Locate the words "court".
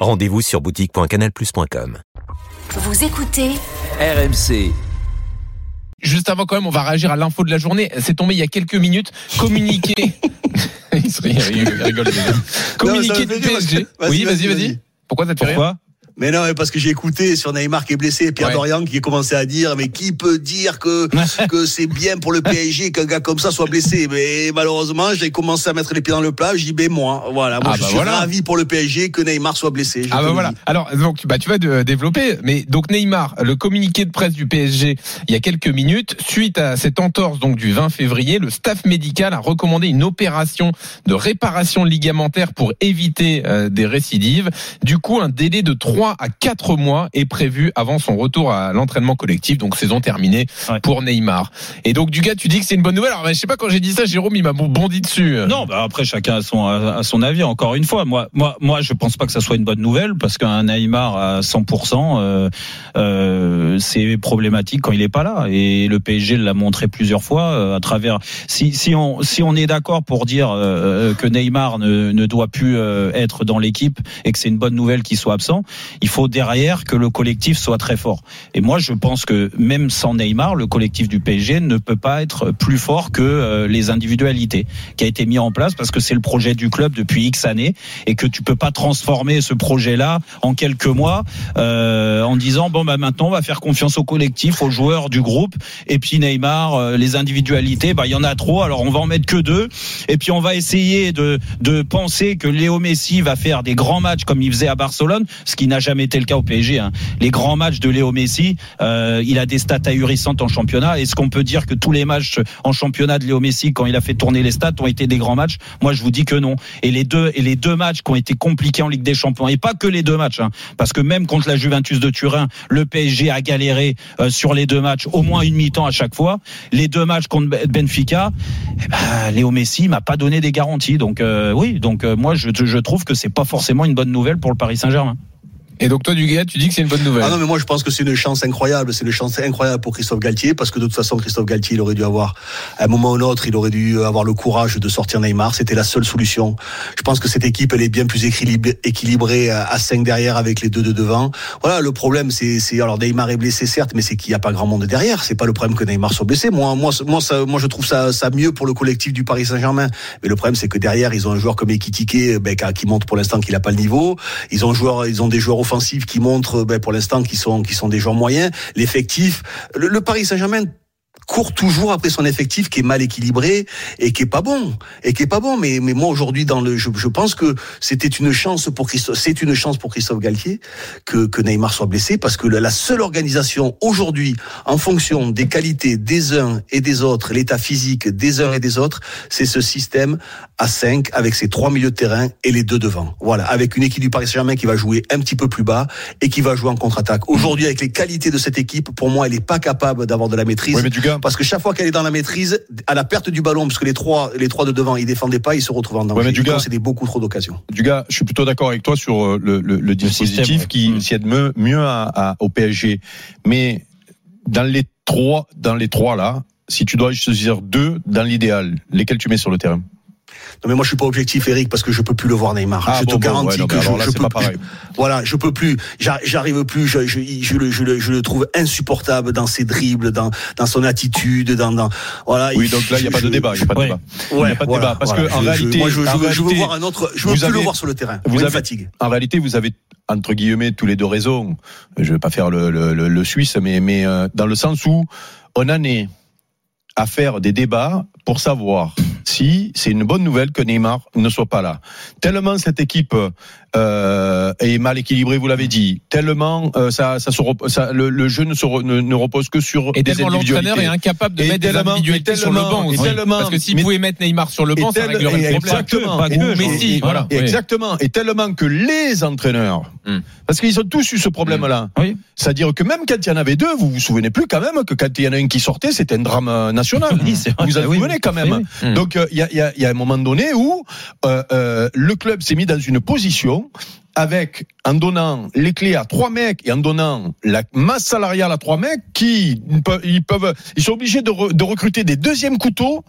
171.30-171.52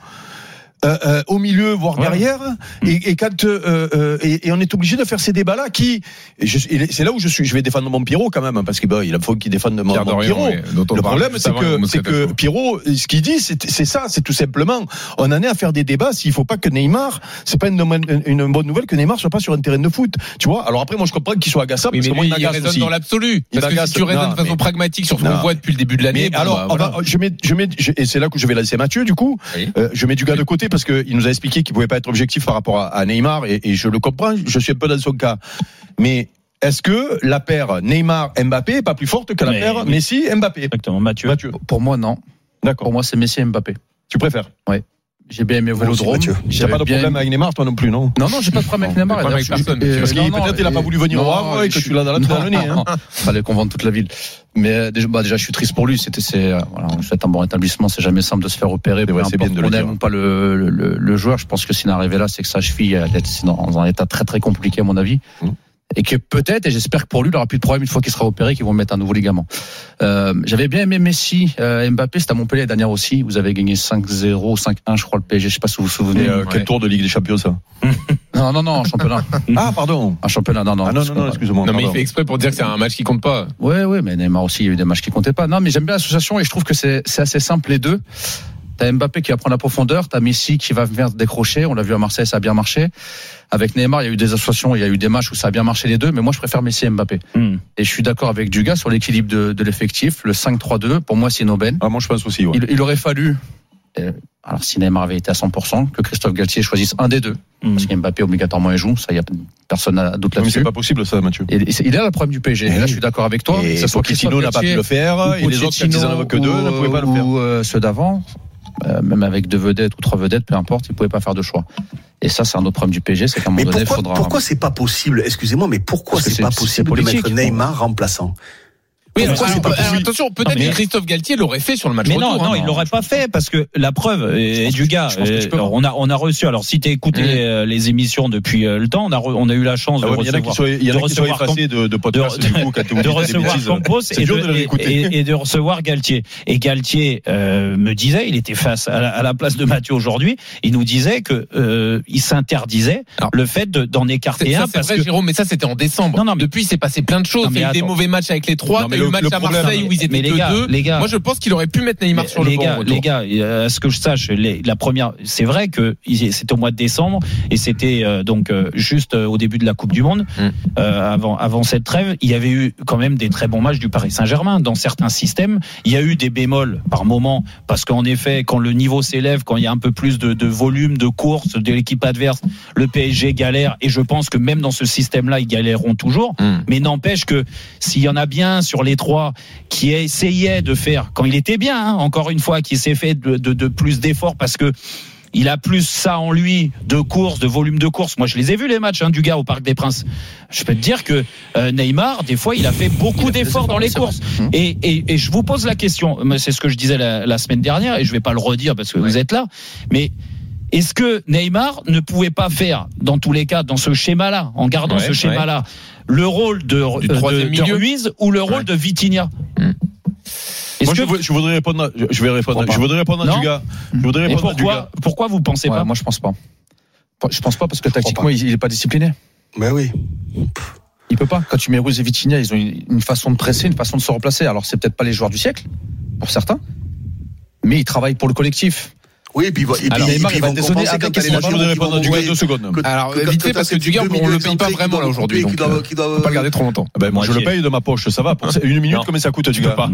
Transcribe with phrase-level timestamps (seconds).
[0.83, 2.03] euh, euh, au milieu voire Ouais.
[2.09, 2.39] derrière
[2.85, 5.69] et, et quand euh, euh, et, et on est obligé de faire ces débats là
[5.69, 6.01] qui
[6.45, 9.01] c'est là où je suis je vais défendre mon Pierrot quand même parce que bon,
[9.01, 10.55] il faut qu'il défende mon, mon Pierrot oui,
[10.95, 12.31] le problème, c'est que, c'est que.
[12.33, 14.85] Pierrot, ce qu'il dit, c'est ça, c'est tout simplement,
[15.17, 17.79] on en est à faire des débats s'il faut pas que Neymar, c'est pas une,
[18.25, 20.67] une- bonne nouvelle que Neymar soit pas sur un terrain de foot, tu vois.
[20.67, 22.41] Alors après, moi, je comprends qu'il soit agaçable, Oui, parce mais que moi, lui, il
[22.41, 22.79] il raisonne aussi.
[22.79, 23.43] dans l'absolu.
[23.53, 25.77] Parce que si tu raisonnes de façon mais- pragmatique sur ce qu'on voit depuis le
[25.77, 26.93] début de l'année, alors, bah, voilà.
[27.03, 29.37] je mets, je mets, et c'est là que je vais laisser Mathieu, du coup.
[29.77, 31.87] Euh, je mets du gars de côté parce que il nous a expliqué qu'il pouvait
[31.87, 34.33] pas être objectif par rapport à, à Neymar, et, et je le comprends.
[34.35, 35.37] Je suis un peu dans son cas,
[35.99, 36.29] mais
[36.63, 39.91] est-ce que la paire Neymar-Mbappé est pas plus forte que la Mais paire oui.
[39.91, 40.63] Messi-Mbappé?
[40.63, 41.27] Exactement, Mathieu.
[41.27, 42.15] Mathieu, Pour moi, non.
[42.15, 42.23] Pour
[42.63, 42.91] d'accord.
[42.91, 43.75] moi, c'est Messi et Mbappé.
[44.09, 44.49] Tu préfères?
[45.31, 46.19] J'ai bien aimé Vélodrome.
[46.49, 48.59] J'avais pas de bien- problème avec Neymar, toi non plus, non Non, non, j'ai pas
[48.61, 49.17] de problème avec Neymar.
[49.19, 49.23] euh.
[49.99, 51.79] Parce non, qu'il non, peut-être il a pas voulu venir au Havre et que je-
[51.85, 52.83] tu l'as dans la- nez, hein.
[53.09, 54.07] Fallait qu'on vende toute la ville.
[54.55, 55.97] Mais euh, déjà, bah, déjà, je suis triste pour lui.
[55.97, 57.87] C'était, c'est, euh, voilà, on souhaite un bon rétablissement.
[57.87, 59.05] C'est jamais simple de se faire opérer.
[59.05, 59.93] Peu importe bien de qu'on le aime dire.
[59.93, 61.37] ou pas le, le, le- le joueur.
[61.37, 63.85] Je pense que s'il est arrivé là, c'est que sa cheville, elle est dans un
[63.85, 65.19] état très très compliqué à mon avis.
[65.91, 65.99] Mmh.
[65.99, 68.01] Et que peut-être, et j'espère que pour lui, il aura plus de problème une fois
[68.01, 69.45] qu'il sera opéré, qu'ils vont mettre un nouveau ligament.
[70.01, 73.21] Euh, j'avais bien aimé Messi, euh, Mbappé, c'était à Montpellier la dernière aussi.
[73.23, 75.49] Vous avez gagné 5-0, 5-1, je crois, le PSG.
[75.49, 76.23] Je sais pas si vous vous souvenez.
[76.23, 76.65] Mais, euh, quel Ouais.
[76.65, 77.57] tour de Ligue des Champions, ça
[78.35, 79.23] Non, non, non, en championnat.
[79.55, 80.15] Ah, pardon.
[80.21, 80.85] En championnat, non, non.
[80.87, 81.65] Ah non, non, non, excuse-moi.
[81.67, 83.47] Non, mais il fait exprès pour dire que c'est un match qui compte pas.
[83.59, 85.47] Ouais, ouais, mais Neymar aussi, il y a eu des matchs qui comptaient pas.
[85.47, 87.99] Non, mais j'aime bien l'association et je trouve que c'est assez simple les deux.
[88.81, 91.67] T'as Mbappé qui va prendre la profondeur, t'as Messi qui va venir décrocher.
[91.67, 92.87] On l'a vu à Marseille, ça a bien marché.
[93.51, 95.35] Avec Neymar, il y a eu des associations, il y a eu des matchs où
[95.35, 97.19] ça a bien marché les deux, mais moi je préfère Messi et Mbappé.
[97.35, 97.57] Hmm.
[97.77, 100.21] Et je suis d'accord avec Dugas sur l'équilibre de, de l'effectif.
[100.23, 101.77] Le 5-3-2, pour moi c'est une aubaine.
[101.79, 102.57] Ah, moi, je pense aussi, ouais.
[102.57, 103.37] Il, il aurait fallu,
[103.99, 104.13] euh,
[104.43, 107.35] alors si Neymar avait été à 100%, que Christophe Galtier choisisse un des deux.
[107.61, 107.75] Hmm.
[107.75, 109.21] Parce qu'Mbappé obligatoirement il joue, ça y a
[109.67, 110.59] personne n'a doute Non, mais là-dessus.
[110.59, 111.45] c'est pas possible, ça, Mathieu.
[111.49, 112.65] Et, et il est là le problème du PSG.
[112.65, 113.59] Et là, je suis d'accord avec toi.
[113.63, 116.25] Et Que ce soit Christophe n'a pas pu le faire, et les autres, en avaient
[116.25, 117.27] que deux, ne pouvaient pas le faire.
[117.27, 118.23] Ou euh, ceux d'avant,
[118.85, 121.41] euh, même avec deux vedettes ou trois vedettes, peu importe, ils pouvaient pas faire de
[121.41, 121.65] choix.
[122.21, 123.85] Et ça, c'est un autre problème du PSG, c'est qu'à un moment Mais donné, il
[123.85, 124.13] pourquoi, faudra.
[124.13, 125.23] pourquoi c'est pas possible?
[125.25, 128.35] Excusez-moi, mais pourquoi c'est pas possible de mettre Neymar remplaçant?
[129.17, 131.95] Oui, alors, c'est pas alors, attention, peut-être mais- que Christophe Galtier l'aurait fait sur le
[131.95, 132.37] match Mais retour.
[132.37, 132.57] non, non, hein.
[132.57, 134.21] il l'aurait pas fait parce que la preuve
[134.65, 135.09] pense du gars.
[135.19, 136.47] euh, on a on a reçu.
[136.47, 137.25] Alors si t'as écouté Mmh.
[137.27, 140.01] euh, les émissions depuis euh, le temps, on a re- on a eu la chance
[140.03, 141.07] Ah de ouais, mais il y en a qui recevoir il y en a de
[141.07, 143.09] qui sont recevoir effacés de, de podcast, de- du coup, quand vous de dites des
[143.09, 143.57] recevoir.
[143.65, 146.23] Campos C'est et de, de et- et de recevoir Galtier.
[146.47, 149.93] Et Galtier euh, me disait, il était face à la, à la place de Mathieu
[149.93, 154.53] aujourd'hui, il nous disait que euh, il s'interdisait Alors, le fait de- d'en C'est- écarter
[154.53, 156.17] ça, un c'est vrai, Jérôme, mais ça c'était en décembre.
[156.17, 157.45] Non, non, Depuis, il s'est passé plein de choses.
[157.45, 158.87] Non, Il y a eu des mauvais matchs avec les trois.
[159.01, 160.67] Le- le match le à problème- Marseille où ils étaient mais les gars, deux.
[160.67, 162.63] les gars, Moi, je pense qu'il aurait pu mettre Neymar sur le les banc.
[162.63, 162.93] gars, retour.
[162.95, 163.17] les gars,
[163.65, 166.75] à ce que je sache, les- la première, c'est vrai que c'était au mois de
[166.75, 167.19] décembre
[167.49, 170.49] et c'était euh, donc euh, juste euh, au début de la Coupe du Monde, Mm.
[170.79, 173.79] euh, avant avant cette trêve, il y avait eu quand même des très bons matchs
[173.79, 175.59] du Paris Saint-Germain dans certains systèmes.
[175.85, 179.43] Il y a eu des bémols par moment parce qu'en effet, quand le niveau s'élève,
[179.43, 182.41] quand il y a un peu plus de, de volume de course de l'équipe adverse,
[182.75, 186.35] le PSG galère et je pense que même dans ce système-là, ils galéreront toujours.
[186.39, 186.63] Mm.
[186.67, 187.43] Mais n'empêche que
[187.79, 189.33] s'il y en a bien sur les trois
[189.69, 193.15] qui essayait de faire, quand il était bien, hein, encore une fois, qui s'est fait
[193.15, 194.71] de, de, de plus d'efforts parce que
[195.33, 198.17] il a plus ça en lui de course, de volume de course.
[198.17, 200.03] Moi, je les ai vus les matchs hein, du gars au Parc des Princes.
[200.49, 201.23] Je peux te dire que
[201.55, 204.19] euh, Neymar, des fois, il a fait beaucoup d'efforts dans les courses.
[204.19, 204.49] Mmh.
[204.51, 206.17] Et, et, et je vous pose la question.
[206.37, 208.75] C'est ce que je disais la, la semaine dernière et je vais pas le redire
[208.75, 209.45] parce que vous êtes là.
[209.89, 210.11] Mais
[210.71, 214.67] est-ce que Neymar ne pouvait pas faire, dans tous les cas, dans ce schéma-là, en
[214.67, 215.63] gardant Ouais, ce schéma-là,
[216.11, 218.63] le rôle de, Du de, de Ruiz ou le rôle Ouais.
[218.63, 219.29] de Vitinha.
[220.79, 222.73] Est-ce Moi, que je, voudrais répondre, à- je, je vais répondre, Crois pas.
[222.73, 223.39] je voudrais répondre à Non.
[223.39, 223.61] du gars.
[223.93, 224.89] Je voudrais et répondre à du pourquoi, gars.
[225.01, 226.31] pourquoi vous pensez Ouais, pas moi, je pense pas.
[227.29, 229.13] Je pense pas parce que tactiquement, il, il est pas discipliné.
[229.57, 229.91] Mais oui.
[231.11, 231.43] Il peut pas.
[231.49, 233.97] Quand tu mets Ruiz et Vitinha, ils ont une, une façon de presser, une façon
[233.97, 234.45] de se replacer.
[234.47, 235.65] Alors, c'est peut-être pas les joueurs du siècle,
[236.19, 236.59] pour certains,
[237.63, 238.95] mais ils travaillent pour le collectif.
[239.33, 240.89] Oui, et puis, et puis, Alors, et Neymar, puis il va ils vont dézonner compenser
[240.89, 242.71] avec quand matchs matchs Je qui vais vont répondre à Dugas deux secondes.
[242.75, 245.45] Que- Alors, que- vite fait, parce que Dugas, on le paye pas vraiment là aujourd'hui.
[245.45, 245.55] On peut
[246.21, 246.87] pas le garder trop longtemps.
[246.93, 248.35] Ah ben, moi, je le paye de ma poche, ça va.
[248.35, 249.89] Pour une minute, combien ça coûte, Dugas pas.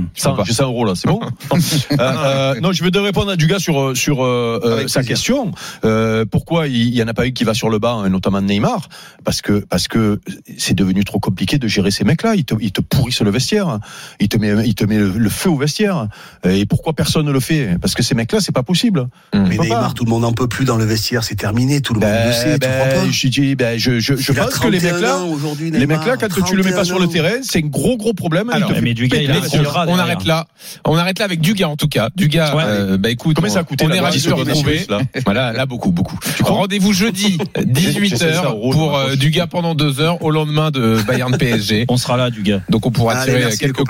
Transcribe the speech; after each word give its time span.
J'ai 0.45 0.53
100 0.53 0.63
euros 0.65 0.85
là, 0.85 0.93
c'est 0.95 1.07
bon 1.07 1.19
Euh, 1.91 1.95
euh, 1.99 2.59
Non, 2.61 2.71
je 2.71 2.83
vais 2.83 2.91
te 2.91 2.97
répondre 2.97 3.31
à 3.31 3.35
Dugas 3.35 3.59
sur, 3.59 3.79
euh, 3.81 3.93
sur 3.95 4.17
sa 4.87 5.03
question. 5.03 5.51
Euh, 5.85 6.25
pourquoi 6.29 6.67
il 6.67 6.93
y 6.95 7.01
en 7.03 7.07
a 7.07 7.13
pas 7.13 7.27
eu 7.27 7.33
qui 7.33 7.43
va 7.43 7.53
sur 7.53 7.69
le 7.69 7.79
banc, 7.79 8.05
et 8.05 8.09
notamment 8.09 8.41
Neymar? 8.41 8.89
Parce 9.23 9.41
que 9.41 9.59
parce 9.69 9.87
que 9.87 10.19
c'est 10.57 10.73
devenu 10.73 11.03
trop 11.03 11.19
compliqué 11.19 11.57
de 11.57 11.67
gérer 11.67 11.91
ces 11.91 12.03
mecs-là. 12.03 12.35
Ils 12.35 12.45
te, 12.45 12.55
ils 12.59 12.71
te 12.71 12.81
pourrissent 12.81 13.21
le 13.21 13.29
vestiaire. 13.31 13.79
Ils 14.19 14.29
te 14.29 14.37
met, 14.37 14.53
ils 14.67 14.75
te 14.75 14.85
met 14.85 14.97
le, 14.97 15.09
le 15.09 15.29
feu 15.29 15.49
au 15.49 15.57
vestiaire. 15.57 16.07
Et 16.43 16.65
pourquoi 16.65 16.93
personne 16.93 17.25
ne 17.25 17.31
le 17.31 17.39
fait? 17.39 17.77
Parce 17.81 17.93
que 17.93 18.03
ces 18.03 18.15
mecs-là, 18.15 18.39
c'est 18.41 18.51
pas 18.51 18.63
possible. 18.63 19.07
Mais 19.33 19.49
peut 19.51 19.57
pas. 19.57 19.63
Neymar, 19.63 19.93
tout 19.93 20.05
le 20.05 20.09
monde 20.09 20.21
n'en 20.21 20.31
peut 20.31 20.47
plus 20.47 20.63
dans 20.65 20.77
le 20.77 20.85
vestiaire, 20.85 21.23
c'est 21.23 21.35
terminé, 21.35 21.81
tout 21.81 21.93
le 21.93 21.99
monde 21.99 22.09
le 22.27 22.31
sait, 22.33 22.53
tu 22.53 22.59
ben, 22.59 22.71
crois 22.79 23.01
pas 23.01 23.09
je 23.11 23.27
dis, 23.27 23.55
ben, 23.55 23.77
je, 23.77 23.99
je, 23.99 24.15
je 24.15 24.31
Il 24.31 24.39
a 24.39 24.45
pense 24.45 24.59
que 24.59 24.67
les 24.67 24.79
31 24.79 24.93
mecs-là, 24.93 25.17
ans 25.17 25.27
aujourd'hui, 25.27 25.69
les 25.71 25.79
Neymar, 25.79 25.99
mecs-là, 25.99 26.15
quand 26.17 26.43
tu 26.43 26.55
le 26.55 26.63
mets 26.63 26.71
pas 26.71 26.85
sur 26.85 26.97
le 26.99 27.05
31 27.07 27.21
ans. 27.21 27.27
terrain, 27.29 27.41
c'est 27.43 27.63
un 27.63 27.67
gros 27.67 27.97
gros 27.97 28.13
problème. 28.13 28.49
Alors, 28.49 28.71
mais 28.81 28.93
Dugas, 28.93 29.17
il 29.17 29.31
a 29.31 29.35
on 29.37 29.41
derrière. 29.85 29.99
arrête 29.99 30.25
là. 30.25 30.47
On 30.85 30.95
arrête 30.97 31.19
là 31.19 31.25
avec 31.25 31.41
Dugas 31.41 31.67
en 31.67 31.75
tout 31.75 31.87
cas. 31.89 32.09
Dugas, 32.15 32.55
Ouais. 32.55 32.63
euh, 32.65 32.97
bah 32.97 33.09
écoute, 33.09 33.35
Combien 33.35 33.51
on- 33.51 33.53
ça 33.53 33.59
a 33.59 33.63
coûté 33.63 33.85
On 33.85 33.91
est 33.91 33.99
ravis 33.99 34.21
de 34.21 34.29
le 34.29 34.35
10 34.35 34.39
secondes, 34.41 34.47
retrouver. 34.47 34.85
Là 34.89 35.01
Voilà, 35.25 35.51
là 35.53 35.65
beaucoup, 35.65 35.91
beaucoup. 35.91 36.17
Rendez-vous 36.41 36.93
jeudi 36.93 37.37
J'ai 37.55 37.63
18h 37.65 38.17
16 38.17 38.37
euros 38.45 38.69
de 38.71 38.73
pour 38.77 38.97
euh. 38.97 39.15
Dugas 39.15 39.47
pendant 39.47 39.75
deux 39.75 39.99
heures 39.99 40.21
au 40.23 40.31
lendemain 40.31 40.71
de 40.71 40.99
Bayern 41.07 41.35
PSG. 41.37 41.85
On 41.89 41.97
sera 41.97 42.15
là, 42.17 42.29
Dugas. 42.29 42.61
Donc 42.69 42.85
on 42.85 42.91
pourra 42.91 43.25
tirer 43.25 43.43
quelques, 43.59 43.83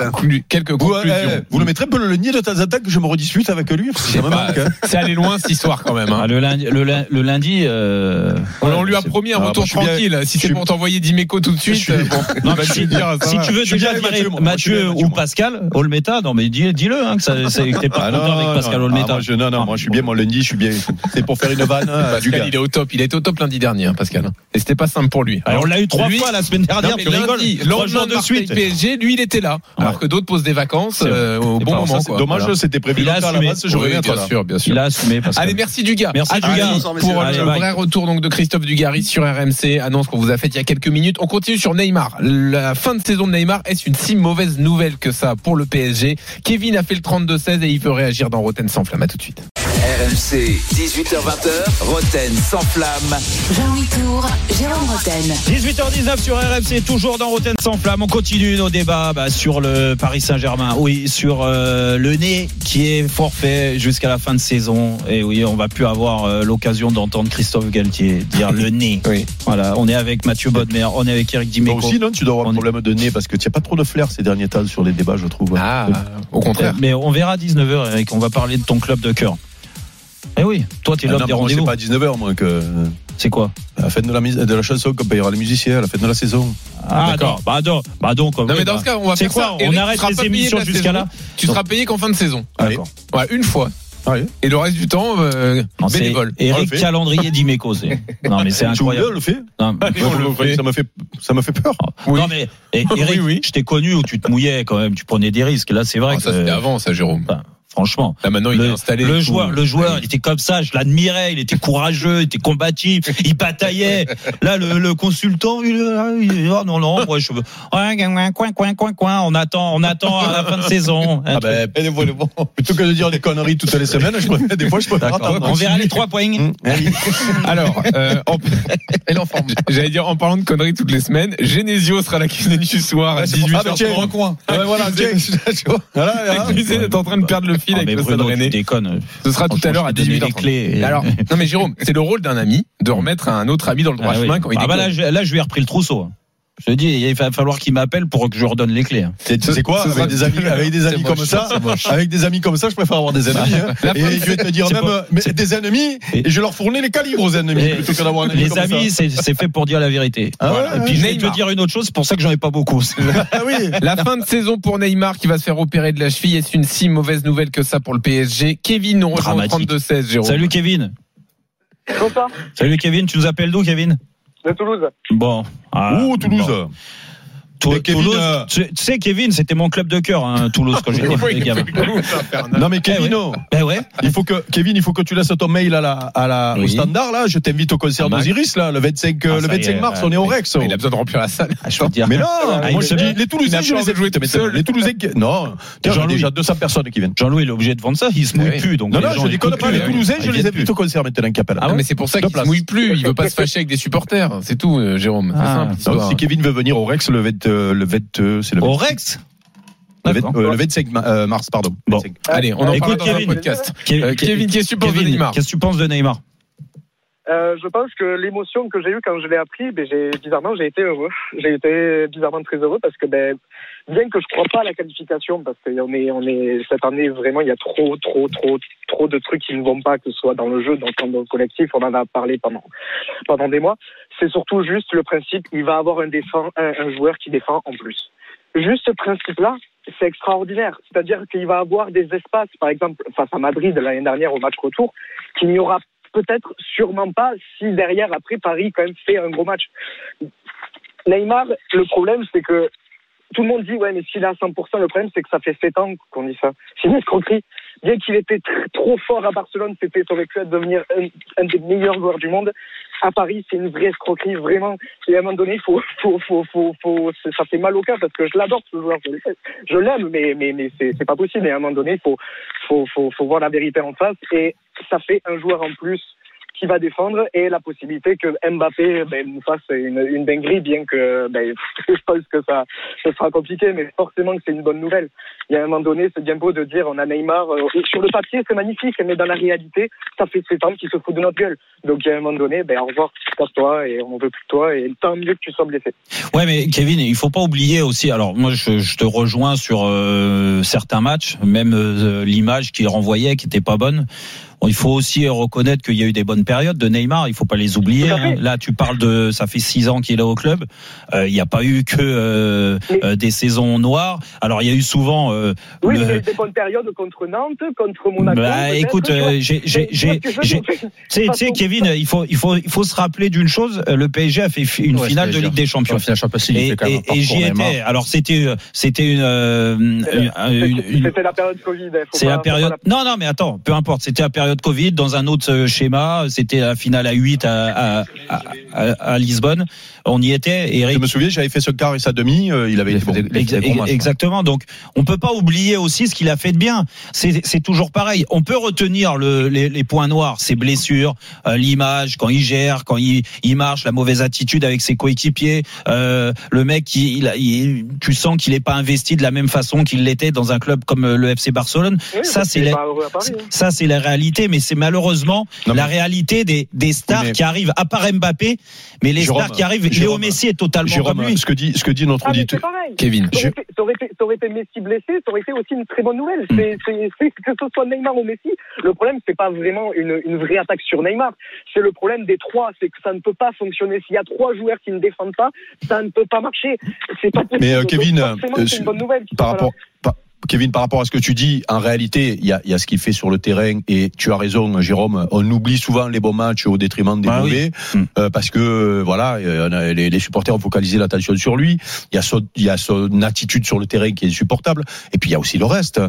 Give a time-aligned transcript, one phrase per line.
[0.78, 1.04] conclusions.
[1.06, 3.70] eh, vous le mettrez peu le nier de en temps que je me redispute avec
[3.72, 4.66] lui hein.
[4.84, 6.12] c'est allé loin cette histoire quand même.
[6.12, 6.20] hein.
[6.24, 7.62] Ah, le lundi, le, lin- le lundi.
[7.66, 10.20] euh, on, on lui a promis un Ah, retour bah, suis bien- tranquille.
[10.26, 13.52] si c'est pour t'envoyer Dimeco tout de suite, suis- euh, bon, Non, si, dire, tu
[13.54, 15.10] veux déjà virer Mathieu, Mathieu ou.
[15.10, 18.38] Pascal Olmeta, non mais dis- dis-le hein, que ça- c'est- que t'es pas Ah, content
[18.38, 19.16] avec Pascal Olmeta.
[19.18, 20.72] ah, je, non, non, moi je suis bien mon lundi, je suis bien.
[21.14, 21.90] C'est pour faire une vanne.
[21.90, 22.94] hein, Pascal, il est au top.
[22.94, 24.30] Il était au top lundi dernier, hein, Pascal.
[24.54, 25.42] Et c'était pas simple pour lui.
[25.46, 27.40] Alors, on l'a eu trois fois la semaine dernière, tu rigoles.
[27.88, 28.54] jours de suite.
[28.54, 29.58] PSG, lui, il était là.
[29.78, 32.00] Alors que d'autres posent des vacances euh, au bon moment.
[32.18, 33.40] Dommage, c'était prévu Il a assumé.
[33.40, 34.74] bien sûr, bien sûr.
[34.74, 35.44] Il a assumé Pascal.
[35.44, 36.12] Allez, merci Dugas.
[36.14, 36.80] Merci, À Dugas.
[37.00, 37.22] pour.
[37.22, 37.60] Allez, le bye.
[37.60, 39.80] vrai retour donc de Christophe Dugarry sur RMC.
[39.82, 41.18] Annonce qu'on vous a faite il y a quelques minutes.
[41.20, 42.18] On continue sur Neymar.
[42.20, 45.66] La fin de saison de Neymar est une si mauvaise nouvelle que ça pour le
[45.66, 46.16] PSG.
[46.44, 49.02] Kevin a fait le 32-16 et il veut réagir dans Roten sans flamme.
[49.04, 49.42] À tout de suite.
[50.12, 53.20] RMC, 18h20h, Roten sans flamme.
[53.54, 54.26] Jean-Louis Tour,
[54.58, 55.22] Jérôme Roten.
[55.50, 58.04] 18h19 sur RMC, toujours dans Rotten sans flamme.
[58.04, 60.76] On continue nos débats bah, sur le Paris Saint-Germain.
[60.78, 64.98] Oui, sur euh, le nez qui est forfait jusqu'à la fin de saison.
[65.10, 69.02] Et oui, on va plus avoir euh, l'occasion d'entendre Christophe Galtier dire le nez.
[69.10, 69.26] Oui.
[69.46, 71.78] Voilà, on est avec Mathieu Bodmer, on est avec Eric Toi Dimeco.
[71.86, 73.62] aussi, non, tu dois avoir un est- problème de nez parce que tu n'as pas
[73.62, 75.54] trop de flair ces derniers temps sur les débats, je trouve.
[75.60, 75.88] Ah,
[76.32, 76.76] au contraire.
[76.80, 78.14] Mais on verra à 19h, Eric.
[78.14, 79.36] On va parler de ton club de cœur.
[80.38, 81.66] Eh oui, toi, tu es Ah l'homme des moi, c'est rendez-vous.
[81.66, 82.62] pas à 19h, moi, que.
[83.20, 85.98] C'est quoi la fin de la, de la chanson qu'on payera les musiciens, la fin
[85.98, 86.54] de la saison.
[86.88, 87.12] Ah, D'accord.
[87.18, 87.42] d'accord.
[87.46, 88.38] Bah, donc, bah donc.
[88.38, 89.54] Non oui, mais dans bah, ce cas, on va c'est faire quoi ça.
[89.56, 92.46] On Eric, tu arrête les émissions jusqu'à là Tu seras payé qu'en fin de saison.
[92.60, 92.76] Allez.
[92.76, 92.88] D'accord.
[93.16, 93.70] Ouais, une fois.
[94.06, 94.26] Allez.
[94.44, 96.32] Et le reste du temps, euh, Non, bénévole.
[96.40, 96.80] On le Eric fait.
[96.80, 98.00] Calendrier d'Imeco, c'est.
[98.30, 99.08] Non, mais c'est Tu incroyable.
[99.10, 100.56] on le fait Non, mais- Allez, on le fait.
[100.56, 100.88] Ça me fait,
[101.20, 101.74] ça me fait peur.
[102.06, 102.20] Oui.
[102.20, 103.42] non, mais eh, Eric, Oui, oui.
[103.44, 105.72] je t'ai connu où tu te mouillais quand même, tu prenais des risques.
[105.72, 106.24] Là, c'est vrai Ah, que.
[106.24, 107.24] ça c'était avant, ça, Jérôme.
[107.28, 107.42] Enfin,
[107.78, 108.16] franchement.
[108.24, 109.04] Là maintenant, il le, est installé.
[109.06, 112.40] le joueur, le joueur, il était comme ça, je l'admirais, il était courageux, il était
[112.40, 114.08] combatif, il bataillait.
[114.42, 115.76] Là, le, le consultant, il,
[116.24, 117.44] il- oh non, non, moi je veux,
[117.74, 121.22] ouais, coin, coin, coin, coin, coin, on attend, on attend à la fin de saison.
[121.28, 124.70] Ah ben, bon, plutôt que de dire des conneries toutes les semaines, je préfère, des
[124.70, 125.48] fois, je attendre.
[125.48, 126.34] On verra les trois points.
[126.34, 126.90] Hum, allez.
[127.46, 128.38] Alors, euh, en...
[129.70, 133.18] J'allais dire en parlant de conneries toutes les semaines, Genesio sera la cuisine du soir
[133.18, 133.58] à Ouais, c'est pour- 18h.
[133.60, 134.58] Ah, bah, tiens.
[134.58, 135.08] Ouais, voilà, tiens.
[135.94, 136.98] Voilà, voilà.
[136.98, 138.50] En train de perdre le fil Ah, avec mais le Bruno, Rennais.
[139.24, 140.26] Ce sera tout à l'heure à Franchement, je t'ai donné 18h.
[140.26, 140.32] les
[140.72, 140.84] clés.
[140.84, 143.92] Alors, non mais Jérôme, c'est le rôle d'un ami de remettre un autre ami dans
[143.92, 144.26] le droit Ah oui.
[144.26, 144.88] chemin quand il Ah bah déconne.
[144.98, 146.10] là, je, là, je lui ai repris le trousseau.
[146.60, 149.04] Je te dis, il va falloir qu'il m'appelle pour que je redonne les clés.
[149.04, 149.14] hein.
[149.26, 151.48] Tu sais quoi avec des amis, avec des C'est amis moche, comme ça,
[151.78, 153.54] c'est avec des amis comme ça, je préfère avoir des ennemis.
[153.54, 153.76] hein.
[153.94, 156.56] Et fin- je vais te dire c'est même, pas- mais des ennemis, et je leur
[156.56, 159.10] fournis les calibres aux ennemis Et plutôt que d'avoir un ami Les comme amis, c'est
[159.12, 160.32] c'est fait pour dire la vérité.
[160.40, 160.72] Ah Voilà.
[160.72, 161.32] ouais, Et puis je vais Neymar.
[161.32, 162.82] te dire une autre chose, c'est pour ça que j'en ai pas beaucoup.
[163.32, 163.54] Ah oui.
[163.84, 166.54] La fin de saison pour Neymar qui va se faire opérer de la cheville est
[166.56, 168.56] une si mauvaise nouvelle que ça pour le PSG.
[168.64, 169.70] Kevin nous rejoint au Dramatique.
[169.70, 170.28] 32-16, Jérôme.
[170.28, 170.92] Salut Kevin.
[172.00, 173.98] Bonsoir, Salut Kevin, tu nous appelles d'où Kevin?
[174.46, 174.90] De Toulouse.
[175.12, 175.44] Bon.
[175.72, 176.48] Ah, Ouh, Toulouse.
[176.48, 176.70] bon.
[177.60, 180.78] Tou- Mais Kevin, Toulouse, euh, tu, sais Kevin, c'était mon club de cœur, hein, Toulouse
[180.86, 181.64] quand j'étais Oui, gamin.
[182.58, 183.10] Non mais Eh Kevin, ouais.
[183.10, 183.32] non.
[183.52, 183.80] Ben ouais.
[184.04, 186.56] il faut que Kevin, il faut que tu laisses ton mail à la, à la,
[186.62, 187.26] au standard là.
[187.28, 189.72] Je t'invite au concert Ah, d'Osiris là, le 25, euh, Ah, le ça y 25
[189.72, 190.08] est, mars, ouais.
[190.08, 190.58] on est au Rex.
[190.62, 191.50] Il a besoin de remplir la salle.
[191.64, 192.08] Ah, je veux dire.
[192.08, 194.52] Mais non, Ah, moi il je dis, les Toulousains, je les ai seul.
[194.54, 196.14] Les Toulousains, non, il y a Jean-Louis.
[196.14, 197.14] déjà 200 personnes qui viennent.
[197.18, 198.60] Jean-Louis il est obligé de vendre ça, il se mouille Oui.
[198.60, 198.78] plus.
[198.78, 199.72] Donc Non, non, je déconne pas.
[199.72, 199.86] Les hein.
[199.88, 201.62] Toulousains, je les ai vus au concert maintenant, Capella.
[201.64, 202.98] Ah, mais c'est pour ça qu'il se mouille plus.
[202.98, 204.30] Il veut pas se fâcher avec des supporters.
[204.42, 205.34] C'est tout, euh, Jérôme.
[205.36, 205.68] C'est Ah.
[205.80, 206.00] simple.
[206.10, 208.78] Si Kevin veut venir au Rex le 20, euh, le 20, euh, c'est le Au
[208.78, 209.20] 20, Rex
[210.06, 210.38] le 20, D'accord.
[210.42, 211.76] euh, le 25 ma- euh, mars, pardon.
[211.88, 211.98] Bon.
[211.98, 212.14] 25.
[212.30, 213.34] Allez, on en Écoute, parlera dans un Kevin.
[213.34, 213.74] podcast.
[213.86, 215.78] Ke- Euh, Ke- Kevin, qu'est-ce que tu penses de Kevin, Neymar Qu'est-ce que tu penses
[215.78, 216.22] de Neymar?
[217.30, 220.56] Euh, je pense que l'émotion que j'ai eue quand je l'ai appris, ben, j'ai, bizarrement,
[220.56, 221.10] j'ai été heureux.
[221.38, 223.38] J'ai été bizarrement très heureux parce que, ben,
[223.90, 227.10] bien que je crois pas à la qualification, parce qu'on est, on est, cette année,
[227.10, 228.58] vraiment, il y a trop, trop, trop,
[228.88, 231.26] trop de trucs qui ne vont pas, que ce soit dans le jeu, dans, le
[231.26, 232.64] collectif, on en a parlé pendant,
[233.28, 233.76] pendant des mois.
[234.20, 237.72] C'est surtout juste le principe, il va avoir un défend, un, joueur qui défend en
[237.72, 238.10] plus.
[238.56, 239.58] Juste ce principe-là,
[240.00, 240.80] c'est extraordinaire.
[240.90, 244.56] C'est-à-dire qu'il va avoir des espaces, par exemple, face à Madrid l'année dernière au match
[244.58, 244.94] retour,
[245.38, 245.80] qu'il n'y aura
[246.18, 249.66] peut-être sûrement pas si derrière, après, Paris quand même fait un gros match.
[251.06, 252.70] Neymar, le problème, c'est que
[253.34, 255.40] tout le monde dit, ouais, mais s'il est à 100%, le problème, c'est que ça
[255.40, 256.52] fait 7 ans qu'on dit ça.
[256.82, 257.44] C'est une escroquerie.
[257.84, 261.60] Bien qu'il était tr- trop fort à Barcelone, c'était, aurait pu être devenir un, des
[261.60, 262.52] meilleurs joueurs du monde.
[263.04, 264.78] À Paris, c'est une vraie escroquerie, vraiment.
[265.08, 267.98] Et à un moment donné, faut, faut, faut, faut, faut, ça fait mal au cœur
[268.00, 268.98] parce que je l'adore, ce joueur.
[269.70, 271.46] Je l'aime, mais, mais, mais c'est, pas possible.
[271.46, 272.18] Et à un moment donné, faut,
[272.68, 274.18] faut, faut, faut voir la vérité en face.
[274.32, 274.56] Et
[274.90, 276.02] ça fait un joueur en plus
[276.58, 280.86] qui va défendre et la possibilité que Mbappé ben, nous fasse une, une dinguerie, bien
[280.86, 281.54] que ben,
[281.88, 282.66] je pense que ça,
[283.04, 285.10] sera compliqué, mais forcément que c'est une bonne nouvelle.
[285.50, 287.50] Il y a un moment donné, c'est bien beau de dire on a Neymar.
[287.52, 290.90] euh, sur le papier, c'est magnifique, mais dans la réalité, ça fait sept ans qu'il
[290.90, 291.58] se fout de notre gueule.
[291.84, 294.44] Donc il y a un moment donné, ben, au revoir, casse-toi et on veut plus
[294.44, 295.94] de toi et tant mieux que tu sois blessé.
[296.34, 298.12] Ouais, mais Kevin, il faut pas oublier aussi.
[298.12, 303.36] Alors moi, je, je te rejoins sur euh, certains matchs, même euh, l'image qu'il renvoyait,
[303.36, 304.06] qui était pas bonne.
[304.60, 307.28] Bon, il faut aussi reconnaître qu'il y a eu des bonnes périodes de Neymar.
[307.28, 308.10] Il faut pas les oublier.
[308.10, 308.36] Hein.
[308.40, 310.66] Là, tu parles de, ça fait six ans qu'il est au club.
[311.14, 314.20] Euh, Il n'y a pas eu que euh, Mais- euh, des saisons noires.
[314.42, 315.32] Alors il y a eu souvent.
[315.32, 318.42] euh, Oui, le- il y a eu des bonnes périodes contre Nantes, contre Monaco.
[318.42, 320.20] Bah, écoute, tu j'ai, j'ai, j'ai,
[321.10, 323.84] sais, Kevin, il faut, il faut, il faut se rappeler d'une chose.
[323.88, 325.98] Le PSG a fait une Ouais, finale de Ligue des Champions.
[326.00, 326.16] Champions.
[326.16, 327.80] Finale Champions League, il Et, et- et j'y étais.
[327.82, 330.08] Alors c'était, c'était une, une-
[330.52, 331.86] une- une- C'était la période Covid.
[331.94, 332.74] hein, c'est la période.
[332.88, 334.02] Non, non, mais attends, peu importe.
[334.02, 336.26] C'était la période Covid dans un autre euh, schéma.
[336.30, 338.42] C'était la finale à 8 à, à, à,
[338.74, 339.66] à- à Lisbonne.
[340.06, 340.70] On y était.
[340.74, 342.94] Et Je Eric me souviens, j'avais fait ce quart et sa demi, euh, il avait
[342.94, 343.12] Il fait bon.
[343.14, 344.44] des- Exa- des gros matchs, Exactement.
[344.44, 344.64] Donc,
[344.96, 346.86] on peut pas oublier aussi ce qu'il a fait de bien.
[347.14, 348.26] C'est c'est toujours pareil.
[348.30, 351.16] On peut retenir le, les, les points noirs, ses blessures,
[351.48, 355.64] euh, l'image quand il gère, quand il, il marche, la mauvaise attitude avec ses coéquipiers.
[355.88, 359.32] Euh, le mec, qui, il, a- il- tu sens qu'il est pas investi de la
[359.32, 361.98] même façon qu'il l'était dans un club comme le FC Barcelone.
[362.14, 363.46] Oui, ça, c'est la- hein.
[363.50, 367.32] ça, c'est la réalité, mais c'est malheureusement Non, mais- la réalité des, des stars Mais-
[367.32, 368.58] qui arrivent, à part Mbappé,
[369.04, 369.84] mais les Jérôme, stars qui arrivent.
[369.84, 371.38] Léo Jérôme, Messi est totalement Jérôme, comme lui.
[371.38, 372.60] ce que dit, ce que dit notre Ah, auditeur.
[372.98, 373.28] Kevin.
[373.34, 375.74] Ça aurait, été, ça, aurait été, ça aurait été Messi blessé, ça aurait été aussi
[375.74, 376.46] une très bonne nouvelle.
[376.56, 378.52] C'est, c'est, c'est- que ce soit Neymar ou Messi,
[378.84, 381.32] le problème, c'est pas vraiment une, une vraie attaque sur Neymar.
[381.74, 384.00] C'est le problème des trois, c'est que ça ne peut pas fonctionner.
[384.06, 385.50] S'il y a trois joueurs qui ne défendent pas,
[385.88, 386.78] ça ne peut pas marcher.
[387.22, 387.60] C'est pas possible.
[387.62, 389.26] Mais, euh, Donc, Kevin, forcément, euh, c'est une bonne nouvelle.
[389.38, 389.72] par rapport,
[390.48, 392.78] Kevin, par rapport à ce que tu dis, en réalité, il y a, y a
[392.78, 395.28] ce qu'il fait sur le terrain et tu as raison, Jérôme.
[395.32, 397.50] On oublie souvent les bons matchs au détriment des Ah oui.
[397.50, 398.04] mauvais, Mm.
[398.20, 401.80] euh, parce que euh, voilà, euh, les, les supporters ont focalisé l'attention sur lui.
[402.12, 404.84] Il y a son, il y a son attitude sur le terrain qui est insupportable.
[405.12, 406.00] Et puis il y a aussi le reste.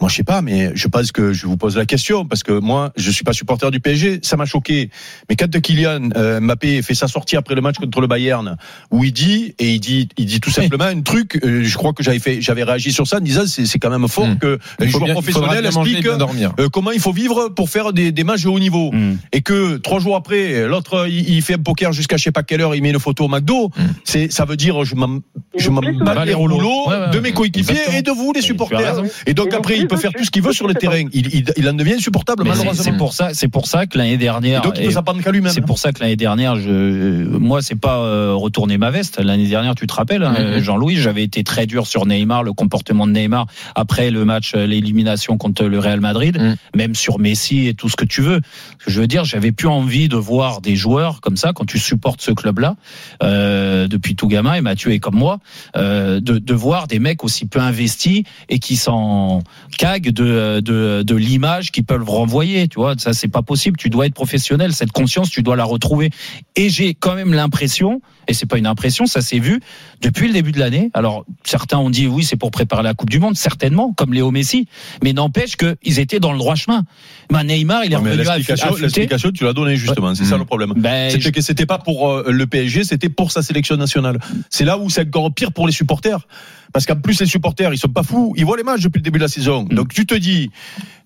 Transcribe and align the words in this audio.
Moi, 0.00 0.10
je 0.10 0.16
sais 0.16 0.22
pas, 0.24 0.42
mais 0.42 0.70
je 0.74 0.86
pense 0.86 1.10
que 1.10 1.32
je 1.32 1.46
vous 1.46 1.56
pose 1.56 1.76
la 1.76 1.86
question 1.86 2.26
parce 2.26 2.42
que 2.42 2.52
moi, 2.52 2.92
je 2.96 3.10
suis 3.10 3.24
pas 3.24 3.32
supporter 3.32 3.70
du 3.70 3.80
PSG. 3.80 4.20
Ça 4.22 4.36
m'a 4.36 4.44
choqué. 4.44 4.90
Mais 5.30 5.34
quand 5.36 5.50
Kylian 5.60 6.10
euh, 6.14 6.40
Mbappé 6.40 6.82
fait 6.82 6.94
sa 6.94 7.08
sortie 7.08 7.36
après 7.36 7.54
le 7.54 7.62
match 7.62 7.76
contre 7.76 8.00
le 8.02 8.06
Bayern, 8.06 8.56
où 8.90 9.02
il 9.02 9.12
dit 9.12 9.54
et 9.58 9.72
il 9.74 9.80
dit, 9.80 10.08
il 10.18 10.26
dit 10.26 10.40
tout 10.40 10.50
simplement 10.50 10.84
un 10.84 11.00
truc. 11.00 11.40
euh, 11.42 11.64
je 11.64 11.76
crois 11.76 11.94
que 11.94 12.02
j'avais 12.02 12.18
fait, 12.18 12.40
j'avais 12.42 12.64
réagi 12.64 12.92
sur 12.92 13.06
ça 13.06 13.16
en 13.16 13.20
disant 13.20 13.44
c'est 13.46 13.77
c'est 13.78 13.88
quand 13.88 13.90
même 13.90 14.08
fort 14.08 14.26
Mm. 14.26 14.38
que 14.38 14.58
les 14.80 14.88
joueurs 14.88 15.04
bien- 15.04 15.14
professionnels 15.14 15.64
expliquent 15.66 16.06
euh, 16.06 16.68
comment 16.72 16.90
il 16.90 17.00
faut 17.00 17.12
vivre 17.12 17.48
pour 17.48 17.70
faire 17.70 17.92
des, 17.92 18.12
des 18.12 18.24
matchs 18.24 18.42
de 18.44 18.48
haut 18.48 18.58
niveau. 18.58 18.90
Mm. 18.92 19.16
Et 19.32 19.40
que 19.42 19.76
trois 19.76 20.00
jours 20.00 20.16
après, 20.16 20.66
l'autre 20.66 21.06
il, 21.08 21.28
il 21.30 21.42
fait 21.42 21.54
un 21.54 21.58
poker 21.58 21.92
jusqu'à 21.92 22.16
je 22.16 22.24
sais 22.24 22.32
pas 22.32 22.42
quelle 22.42 22.60
heure, 22.60 22.74
il 22.74 22.82
met 22.82 22.90
une 22.90 22.98
photo 22.98 23.24
au 23.24 23.28
McDo. 23.28 23.68
Mm. 23.76 23.82
C'est 24.04 24.32
ça 24.32 24.44
veut 24.44 24.56
dire 24.56 24.84
je 24.84 24.94
m'en 24.94 25.20
je 25.56 25.70
m'en 25.70 25.80
bats 26.04 26.24
les 26.24 26.34
rouleaux 26.34 26.58
Ouais, 26.88 26.94
ouais, 26.98 27.10
de 27.10 27.20
mes 27.20 27.28
exactement. 27.28 27.96
et 27.96 28.02
de 28.02 28.10
vous 28.10 28.32
les 28.34 28.42
supporters. 28.42 29.02
Et 29.26 29.34
donc 29.34 29.54
après 29.54 29.78
il 29.78 29.86
peut 29.86 29.96
faire 29.96 30.12
tout 30.12 30.24
ce 30.24 30.30
qu'il 30.30 30.42
veut 30.42 30.52
sur 30.52 30.66
le 30.66 30.74
terrain. 30.74 31.04
Il, 31.12 31.34
il, 31.34 31.44
il 31.56 31.68
en 31.68 31.72
devient 31.72 31.94
insupportable 31.94 32.44
malheureusement. 32.44 32.72
c'est 32.74 32.96
pour 32.96 33.12
ça, 33.12 33.30
c'est 33.34 33.48
pour 33.48 33.66
ça 33.66 33.86
que 33.86 33.96
l'année 33.98 34.16
dernière. 34.16 34.60
Et 34.60 34.66
donc 34.66 34.74
il 34.78 34.88
peut 34.92 35.22
qu'à 35.22 35.30
lui-même. 35.32 35.52
C'est 35.52 35.60
pour 35.62 35.78
ça 35.78 35.92
que 35.92 36.00
l'année 36.00 36.16
dernière, 36.16 36.56
je, 36.56 37.26
moi, 37.38 37.62
c'est 37.62 37.78
pas 37.80 37.98
euh, 37.98 38.32
retourner 38.34 38.78
ma 38.78 38.90
veste. 38.90 39.18
L'année 39.20 39.46
dernière, 39.48 39.74
tu 39.74 39.86
te 39.86 39.94
rappelles, 39.94 40.22
hein, 40.22 40.34
Mhm. 40.38 40.58
Jean-Louis, 40.62 40.96
j'avais 40.96 41.22
été 41.22 41.42
très 41.44 41.66
dur 41.66 41.86
sur 41.86 42.06
Neymar, 42.06 42.42
le 42.42 42.52
comportement 42.52 43.06
de 43.06 43.12
Neymar 43.12 43.46
après 43.74 44.10
le 44.10 44.24
match, 44.24 44.52
euh, 44.54 44.66
l'élimination 44.66 45.36
contre 45.36 45.64
le 45.64 45.78
Real 45.78 46.00
Madrid, 46.00 46.36
Mhm. 46.38 46.56
même 46.74 46.94
sur 46.94 47.18
Messi 47.18 47.66
et 47.68 47.74
tout 47.74 47.88
ce 47.88 47.96
que 47.96 48.04
tu 48.04 48.20
veux. 48.22 48.40
Je 48.86 49.00
veux 49.00 49.06
dire, 49.06 49.24
j'avais 49.24 49.52
plus 49.52 49.68
envie 49.68 50.08
de 50.08 50.16
voir 50.16 50.60
des 50.60 50.76
joueurs 50.76 51.20
comme 51.20 51.36
ça 51.36 51.52
quand 51.52 51.64
tu 51.64 51.78
supportes 51.78 52.20
ce 52.22 52.30
club-là 52.32 52.76
euh, 53.22 53.88
depuis 53.88 54.14
tout 54.14 54.28
gamin. 54.28 54.54
Et 54.54 54.60
Mathieu 54.60 54.92
est 54.92 54.98
comme 54.98 55.16
moi, 55.16 55.38
euh, 55.76 56.20
de, 56.20 56.38
de 56.38 56.54
voir 56.54 56.86
des 56.86 56.98
mecs 56.98 57.24
aussi 57.24 57.46
peu 57.46 57.60
investis 57.60 58.22
et 58.48 58.58
qui 58.58 58.76
s'en 58.76 59.42
caguent 59.78 60.10
de, 60.10 60.60
de, 60.60 61.02
de 61.04 61.14
l'image 61.14 61.70
qu'ils 61.72 61.84
peuvent 61.84 62.08
renvoyer. 62.08 62.68
Tu 62.68 62.76
vois, 62.76 62.94
ça 62.98 63.12
c'est 63.12 63.28
pas 63.28 63.42
possible. 63.42 63.76
Tu 63.76 63.90
dois 63.90 64.06
être 64.06 64.14
professionnel. 64.14 64.72
Cette 64.72 64.92
conscience, 64.92 65.30
tu 65.30 65.42
dois 65.42 65.56
la 65.56 65.64
retrouver. 65.64 66.10
Et 66.56 66.68
j'ai 66.70 66.94
quand 66.94 67.14
même 67.14 67.32
l'impression, 67.34 68.00
et 68.28 68.34
c'est 68.34 68.46
pas 68.46 68.58
une 68.58 68.66
impression, 68.66 69.06
ça 69.06 69.20
s'est 69.22 69.38
vu 69.38 69.60
depuis 70.02 70.26
le 70.28 70.32
début 70.34 70.52
de 70.52 70.58
l'année. 70.60 70.90
Alors 70.94 71.24
certains 71.44 71.78
ont 71.78 71.90
dit 71.90 72.06
oui, 72.06 72.22
c'est 72.24 72.36
pour 72.36 72.50
préparer 72.50 72.82
la 72.82 72.94
Coupe 72.94 73.10
du 73.10 73.18
Monde, 73.18 73.36
certainement, 73.36 73.92
comme 73.92 74.12
Léo 74.14 74.30
Messi. 74.30 74.68
Mais 75.02 75.12
n'empêche 75.12 75.56
qu'ils 75.56 75.98
étaient 75.98 76.20
dans 76.20 76.32
le 76.32 76.38
droit 76.38 76.54
chemin. 76.54 76.84
Ben, 77.30 77.42
Neymar, 77.44 77.84
il 77.84 77.92
est 77.92 77.96
Non, 77.96 78.02
revenu 78.02 78.26
à 78.28 78.36
L'explication, 78.36 79.30
tu 79.32 79.44
l'as 79.44 79.52
donnée 79.52 79.76
justement. 79.76 80.14
C'est 80.14 80.24
ça 80.24 80.36
Mm. 80.36 80.40
le 80.40 80.44
problème. 80.44 80.72
Ben, 80.76 81.10
C'était 81.10 81.32
que 81.32 81.40
c'était 81.40 81.66
pas 81.66 81.78
pour 81.78 82.10
euh, 82.10 82.24
le 82.30 82.46
PSG, 82.46 82.84
c'était 82.84 83.08
pour 83.08 83.32
sa 83.32 83.42
sélection 83.42 83.76
nationale. 83.76 84.18
C'est 84.50 84.64
là 84.64 84.78
où 84.78 84.90
c'est 84.90 85.06
encore 85.06 85.32
pire 85.32 85.52
pour 85.52 85.66
les 85.66 85.72
supporters. 85.72 86.26
Parce 86.72 86.86
qu'en 86.86 86.96
plus, 86.96 87.20
les 87.20 87.26
supporters, 87.26 87.72
ils 87.72 87.78
sont 87.78 87.88
pas 87.88 88.02
fous. 88.02 88.34
Ils 88.36 88.44
voient 88.44 88.56
les 88.56 88.62
matchs 88.62 88.82
depuis 88.82 88.98
le 88.98 89.02
début 89.04 89.18
de 89.18 89.24
la 89.24 89.28
saison. 89.28 89.64
Mm. 89.64 89.74
Donc, 89.74 89.92
tu 89.92 90.04
te 90.06 90.14
dis, 90.14 90.50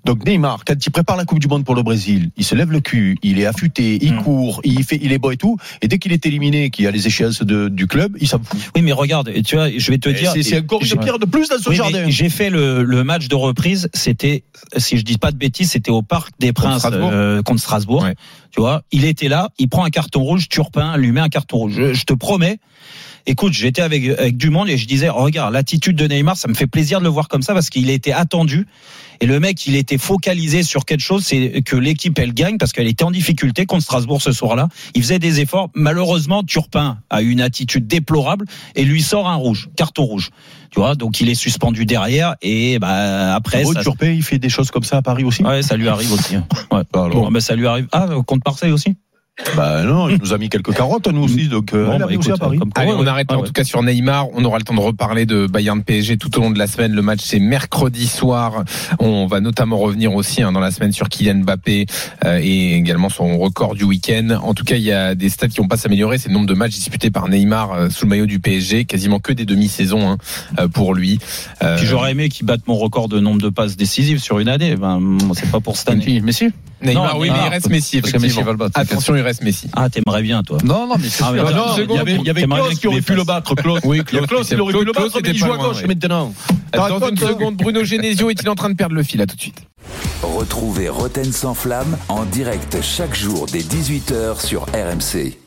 donc 0.05 0.27
Neymar, 0.27 0.65
quand 0.67 0.75
il 0.85 0.91
prépare 0.91 1.17
la 1.17 1.25
Coupe 1.25 1.39
du 1.39 1.47
Monde 1.47 1.65
pour 1.65 1.75
le 1.77 1.83
Brésil, 1.83 2.31
il 2.37 2.45
se 2.45 2.55
lève 2.57 2.73
le 2.73 2.81
cul, 2.81 3.17
il 3.23 3.39
est 3.39 3.47
affûté, 3.47 3.99
il 4.03 4.15
Mm. 4.15 4.23
court, 4.23 4.61
il 4.65 4.83
fait, 4.83 4.99
il 5.01 5.13
est 5.13 5.19
beau 5.19 5.31
et 5.31 5.37
tout. 5.37 5.57
Et 5.81 5.87
dès 5.89 5.99
qu'il 5.99 6.13
est 6.13 6.27
éliminé, 6.27 6.71
qu'il 6.71 6.85
y 6.85 6.89
a 6.89 6.91
les 6.91 7.07
échéances 7.07 7.43
de, 7.43 7.69
du 7.69 7.87
club, 7.87 8.17
il 8.21 8.27
s'en 8.27 8.41
fout. 8.43 8.59
Oui, 8.75 8.83
mais 8.83 8.93
regarde, 8.93 9.31
tu 9.45 9.55
vois, 9.57 9.69
je 9.77 9.91
vais 9.91 9.99
te 9.99 10.09
Et 10.09 10.15
dire. 10.15 10.33
C'est 10.43 10.59
encore 10.59 10.83
une 10.83 10.99
pierre 10.99 11.19
de 11.21 11.27
plus 11.27 11.49
dans 11.49 11.59
ce 11.59 11.69
Oui, 11.69 11.77
jardin. 11.77 12.09
J'ai 12.09 12.29
fait 12.29 12.51
le, 12.51 12.83
le 12.83 13.05
match 13.05 13.29
de 13.29 13.35
reprise. 13.37 13.89
C'était, 13.95 14.43
si 14.77 14.99
je 14.99 15.05
dis 15.05 15.19
pas 15.19 15.31
de 15.31 15.37
bêtises, 15.37 15.71
c'était 15.71 15.91
au 15.93 16.03
Parc 16.03 16.33
des 16.41 16.53
Princes 16.53 16.79
Strasbourg. 16.81 17.11
euh, 17.13 17.43
contre 17.43 17.61
Strasbourg. 17.61 18.03
Ouais. 18.03 18.15
Tu 18.51 18.61
vois, 18.61 18.83
il 18.93 19.05
était 19.05 19.29
là, 19.29 19.51
il 19.59 19.69
prend 19.69 19.85
un 19.85 19.91
carton 19.91 20.21
rouge, 20.23 20.49
Turpin 20.49 20.97
lui 20.99 21.11
met 21.13 21.21
un 21.21 21.29
carton 21.31 21.57
rouge. 21.59 21.73
Je, 21.75 21.95
je 21.95 22.05
te 22.05 22.13
promets 22.13 22.59
Écoute, 23.27 23.53
j'étais 23.53 23.83
avec, 23.83 24.07
avec 24.19 24.37
du 24.37 24.51
monde 24.51 24.69
et 24.69 24.77
je 24.77 24.87
disais, 24.87 25.09
oh, 25.09 25.23
regarde, 25.23 25.53
l'attitude 25.53 25.97
de 25.97 26.07
Neymar, 26.07 26.37
ça 26.37 26.49
me 26.49 26.55
fait 26.55 26.67
plaisir 26.67 26.99
de 26.99 27.05
le 27.05 27.11
voir 27.11 27.29
comme 27.29 27.43
ça 27.43 27.55
parce 27.55 27.71
qu'il 27.71 27.89
a 27.89 27.93
été 27.93 28.13
attendu. 28.13 28.67
Et 29.21 29.27
le 29.27 29.39
mec, 29.39 29.65
il 29.69 29.77
était 29.77 29.99
focalisé 29.99 30.65
sur 30.65 30.85
quelque 30.85 31.01
chose, 31.03 31.25
c'est 31.25 31.63
que 31.63 31.77
l'équipe, 31.77 32.19
elle 32.19 32.35
gagne 32.35 32.59
parce 32.59 32.73
qu'elle 32.73 32.89
était 32.89 33.05
en 33.05 33.13
difficulté 33.13 33.67
contre 33.67 33.85
Strasbourg 33.85 34.21
ce 34.21 34.33
soir-là. 34.33 34.67
Il 34.97 35.03
faisait 35.03 35.21
des 35.21 35.39
efforts. 35.39 35.71
Malheureusement, 35.77 36.43
Turpin 36.43 36.99
a 37.11 37.23
une 37.23 37.41
attitude 37.41 37.87
déplorable 37.87 38.47
et 38.75 38.85
lui 38.85 39.01
sort 39.01 39.29
un 39.29 39.37
rouge, 39.37 39.69
carton 39.77 40.03
rouge. 40.03 40.31
Tu 40.73 40.81
vois, 40.81 40.97
donc 40.97 41.21
il 41.21 41.29
est 41.29 41.37
suspendu 41.37 41.87
derrière 41.87 42.35
et 42.43 42.79
bah 42.81 43.35
après. 43.37 43.63
Gros, 43.63 43.75
ça- 43.75 43.83
Turpin, 43.83 44.11
il 44.11 44.23
fait 44.25 44.39
des 44.39 44.49
choses 44.49 44.71
comme 44.73 44.83
ça 44.85 44.97
à 44.97 45.03
Paris 45.03 45.23
aussi 45.23 45.45
Ouais, 45.45 45.63
ça 45.63 45.77
lui 45.77 45.87
arrive 45.87 46.11
aussi. 46.13 46.35
hein. 46.35 46.47
Ouais. 46.73 46.83
Alors. 46.93 47.27
Ah, 47.29 47.31
bah, 47.31 47.41
ça 47.41 47.55
lui 47.55 47.67
arrive. 47.69 47.87
Ah, 47.93 48.09
contre 48.27 48.43
Marseille 48.45 48.73
aussi? 48.73 48.97
Bah 49.57 49.83
non, 49.83 50.11
il 50.11 50.19
nous 50.21 50.35
a 50.35 50.39
mis 50.39 50.51
quelques 50.51 50.75
carottes, 50.75 51.09
nous 51.09 51.23
aussi, 51.23 51.49
donc 51.49 51.73
euh, 51.73 51.87
Bon, 51.87 51.99
bah, 51.99 52.07
écoute, 52.11 52.29
à 52.31 52.37
Paris. 52.37 52.61
Allez, 52.77 52.93
on 52.95 53.07
arrête 53.07 53.31
Ouais, 53.31 53.37
en 53.37 53.41
ouais. 53.41 53.47
tout 53.47 53.53
cas 53.55 53.65
sur 53.65 53.83
Neymar. 53.83 54.27
On 54.35 54.45
aura 54.45 54.59
le 54.59 54.63
temps 54.65 54.75
de 54.75 54.81
reparler 54.81 55.25
de 55.25 55.47
Bayern 55.47 55.83
PSG 55.83 56.19
tout 56.19 56.37
au 56.39 56.43
long 56.43 56.51
de 56.51 56.59
la 56.59 56.67
semaine. 56.67 56.93
Le 56.93 57.01
match 57.01 57.21
c'est 57.23 57.39
mercredi 57.39 58.07
soir. 58.07 58.63
On 58.99 59.27
va 59.27 59.41
notamment 59.41 59.79
revenir 59.79 60.13
aussi 60.15 60.43
hein, 60.43 60.53
dans 60.53 60.61
la 60.61 60.71
semaine 60.71 60.93
sur 60.93 61.09
Kylian 61.09 61.37
Mbappé 61.45 61.87
euh, 62.27 62.41
et 62.43 62.75
également 62.75 63.09
son 63.09 63.39
record 63.39 63.75
du 63.75 63.85
week-end. 63.85 64.39
En 64.43 64.53
tout 64.53 64.65
cas, 64.65 64.77
il 64.77 64.83
y 64.83 64.93
a 64.93 65.15
des 65.15 65.31
stats 65.31 65.49
qui 65.49 65.63
n'ont 65.63 65.69
pas 65.69 65.79
s'améliorer. 65.79 66.19
C'est 66.19 66.29
le 66.29 66.35
nombre 66.35 66.47
de 66.47 66.55
matchs 66.55 66.75
disputés 66.75 67.11
par 67.11 67.29
Neymar 67.29 67.73
euh, 67.73 67.89
sous 67.89 68.05
le 68.05 68.11
maillot 68.11 68.27
du 68.27 68.39
PSG, 68.39 68.85
quasiment 68.85 69.19
que 69.19 69.33
des 69.33 69.47
demi-saisons 69.47 70.11
hein, 70.11 70.19
euh, 70.61 70.69
pour 70.69 70.95
lui. 70.95 71.19
Euh, 71.63 71.79
Puis 71.79 71.87
j'aurais 71.87 72.11
aimé 72.11 72.29
qu'il 72.29 72.45
batte 72.45 72.67
mon 72.67 72.77
record 72.77 73.09
de 73.09 73.19
nombre 73.19 73.41
de 73.41 73.49
passes 73.49 73.77
décisives 73.79 74.19
sur 74.21 74.39
une 74.41 74.49
année. 74.49 74.77
Ben, 74.77 75.01
c'est 75.35 75.51
pas 75.51 75.61
pour 75.61 75.79
cette 75.79 75.89
année. 75.89 76.21
Messi 76.21 76.49
Neymar, 76.83 77.15
Non, 77.15 77.21
oui, 77.21 77.31
mais 77.31 77.39
il 77.47 77.49
reste 77.49 77.71
Messi. 77.71 78.01
parce 78.01 78.13
que 78.13 78.19
Messi 78.19 78.27
Effectivement. 78.41 78.47
va 78.47 78.53
le 78.53 78.59
battre, 78.59 78.79
Attention, 78.79 79.15
il 79.23 79.25
reste 79.25 79.43
Messi. 79.43 79.69
Ah, 79.75 79.89
t'aimerais 79.89 80.23
bien, 80.23 80.43
toi. 80.43 80.59
Non, 80.65 80.87
non, 80.87 80.97
mais 80.99 81.09
c'est 81.09 81.23
Ah, 81.25 81.33
non, 81.33 81.77
il 81.79 81.95
y 81.95 81.99
avait, 81.99 82.15
il 82.17 82.23
y 82.25 82.31
avait 82.31 82.41
T'aimerais 82.43 82.61
bien 82.61 82.67
Klaus 82.67 82.69
qu'il 82.71 82.79
qui 82.81 82.87
aurait 82.89 83.01
pu 83.01 83.15
le 83.15 83.25
battre, 83.25 83.55
Klaus. 83.55 83.81
Oui, 83.85 84.03
Il 84.13 84.15
y 84.15 84.19
a 84.19 84.27
Klaus, 84.27 84.29
Klaus, 84.29 84.51
il 84.51 84.61
aurait 84.61 84.73
pu 84.73 84.85
le 84.85 84.93
battre, 84.93 85.21
mais 85.23 85.31
il 85.31 85.39
joue 85.39 85.47
pas 85.47 85.55
à 85.55 85.57
gauche 85.59 85.77
ouais. 85.83 85.87
maintenant. 85.87 86.35
Dans 86.73 87.09
une 87.09 87.17
seconde, 87.17 87.57
Bruno 87.57 87.85
Genesio 87.85 88.31
est-il 88.31 88.49
en 88.49 88.55
train 88.55 88.71
de 88.71 88.75
perdre 88.75 88.95
le 88.95 89.03
fil 89.03 89.21
À 89.21 89.27
tout 89.27 89.37
de 89.37 89.41
suite. 89.41 89.63
Retrouvez 90.23 90.89
Roten 90.89 91.33
sans 91.33 91.55
flamme 91.55 91.97
en 92.09 92.25
direct 92.25 92.79
chaque 92.83 93.15
jour 93.15 93.47
dès 93.51 93.61
18h 93.61 94.45
sur 94.45 94.63
RMC. 94.73 95.42